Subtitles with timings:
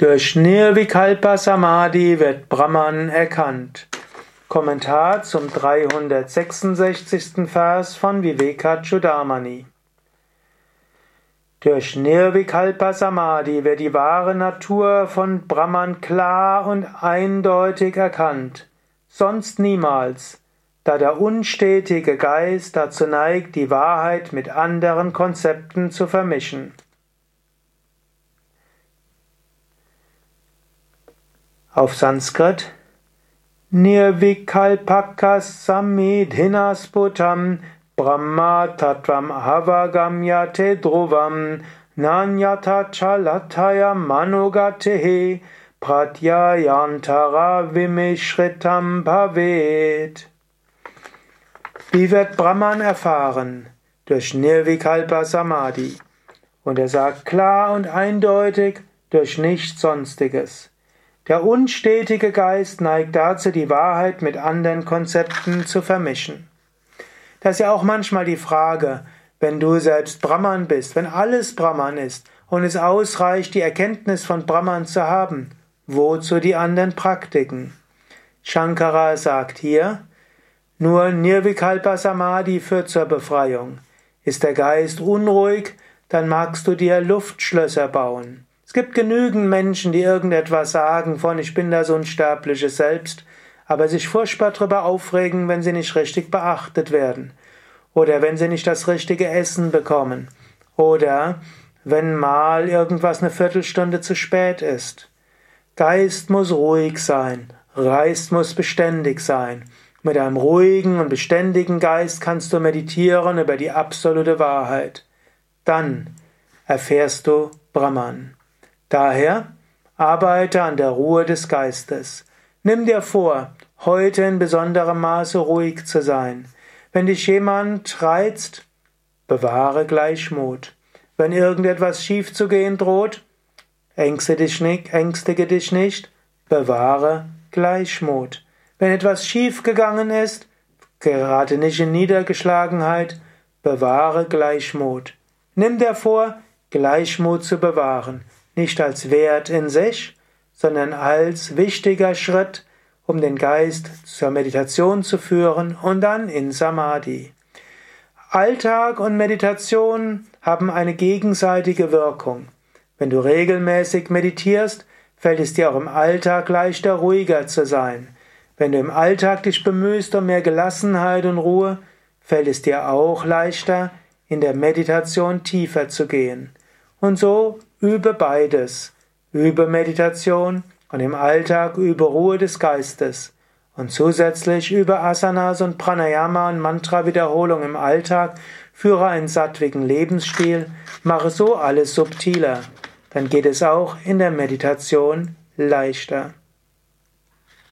[0.00, 3.88] Durch Nirvikalpa Samadhi wird Brahman erkannt.
[4.46, 7.48] Kommentar zum 366.
[7.48, 9.66] Vers von Vivekachudamani.
[11.58, 18.68] Durch Nirvikalpa Samadhi wird die wahre Natur von Brahman klar und eindeutig erkannt,
[19.08, 20.40] sonst niemals,
[20.84, 26.72] da der unstetige Geist dazu neigt, die Wahrheit mit anderen Konzepten zu vermischen.
[31.74, 32.72] Auf Sanskrit
[33.70, 37.58] Nirvikalpakas samidhinasputam
[37.94, 41.62] Brahma Tattvam Havagamyate Dhruvam
[41.94, 45.42] Nanyata Chalataya Manogatehe
[45.82, 50.26] Pratyayantara Vimishritam Bhavet.
[51.92, 53.66] Wie wird Brahman erfahren?
[54.06, 55.98] Durch Nirvikalpa Samadhi.
[56.64, 60.70] Und er sagt klar und eindeutig, durch nichts Sonstiges.
[61.28, 66.48] Der unstetige Geist neigt dazu, die Wahrheit mit anderen Konzepten zu vermischen.
[67.40, 69.04] Das ist ja auch manchmal die Frage,
[69.38, 74.46] wenn du selbst Brahman bist, wenn alles Brahman ist und es ausreicht, die Erkenntnis von
[74.46, 75.50] Brahman zu haben,
[75.86, 77.74] wozu die anderen Praktiken?
[78.42, 80.06] Shankara sagt hier,
[80.78, 83.78] nur Nirvikalpa Samadhi führt zur Befreiung.
[84.24, 85.74] Ist der Geist unruhig,
[86.08, 88.47] dann magst du dir Luftschlösser bauen.
[88.68, 93.24] Es gibt genügend Menschen, die irgendetwas sagen von ich bin das unsterbliche Selbst,
[93.64, 97.32] aber sich furchtbar darüber aufregen, wenn sie nicht richtig beachtet werden
[97.94, 100.28] oder wenn sie nicht das richtige Essen bekommen
[100.76, 101.40] oder
[101.84, 105.08] wenn mal irgendwas eine Viertelstunde zu spät ist.
[105.74, 109.64] Geist muss ruhig sein, Geist muss beständig sein.
[110.02, 115.06] Mit einem ruhigen und beständigen Geist kannst du meditieren über die absolute Wahrheit.
[115.64, 116.08] Dann
[116.66, 118.34] erfährst du Brahman.
[118.88, 119.48] Daher
[119.96, 122.24] arbeite an der Ruhe des Geistes.
[122.62, 123.52] Nimm dir vor,
[123.84, 126.46] heute in besonderem Maße ruhig zu sein.
[126.92, 128.64] Wenn dich jemand reizt,
[129.26, 130.74] bewahre Gleichmut.
[131.18, 133.24] Wenn irgendetwas schief zu gehen droht,
[133.96, 136.10] ängstige dich nicht,
[136.48, 138.44] bewahre Gleichmut.
[138.78, 140.46] Wenn etwas schief gegangen ist,
[141.00, 143.20] gerate nicht in Niedergeschlagenheit,
[143.62, 145.14] bewahre Gleichmut.
[145.56, 146.38] Nimm dir vor,
[146.70, 148.24] Gleichmut zu bewahren
[148.58, 150.14] nicht als Wert in sich,
[150.52, 152.66] sondern als wichtiger Schritt,
[153.06, 157.32] um den Geist zur Meditation zu führen und dann in Samadhi.
[158.30, 162.48] Alltag und Meditation haben eine gegenseitige Wirkung.
[162.98, 164.84] Wenn du regelmäßig meditierst,
[165.16, 168.08] fällt es dir auch im Alltag leichter, ruhiger zu sein.
[168.56, 171.78] Wenn du im Alltag dich bemühst um mehr Gelassenheit und Ruhe,
[172.20, 173.92] fällt es dir auch leichter,
[174.26, 176.50] in der Meditation tiefer zu gehen.
[177.00, 178.92] Und so übe beides.
[179.32, 183.32] Übe Meditation und im Alltag übe Ruhe des Geistes.
[183.76, 188.34] Und zusätzlich übe Asanas und Pranayama und Mantra-Wiederholung im Alltag,
[188.72, 190.66] führe einen sattwigen Lebensstil,
[191.02, 192.60] mache so alles subtiler.
[193.10, 196.34] Dann geht es auch in der Meditation leichter.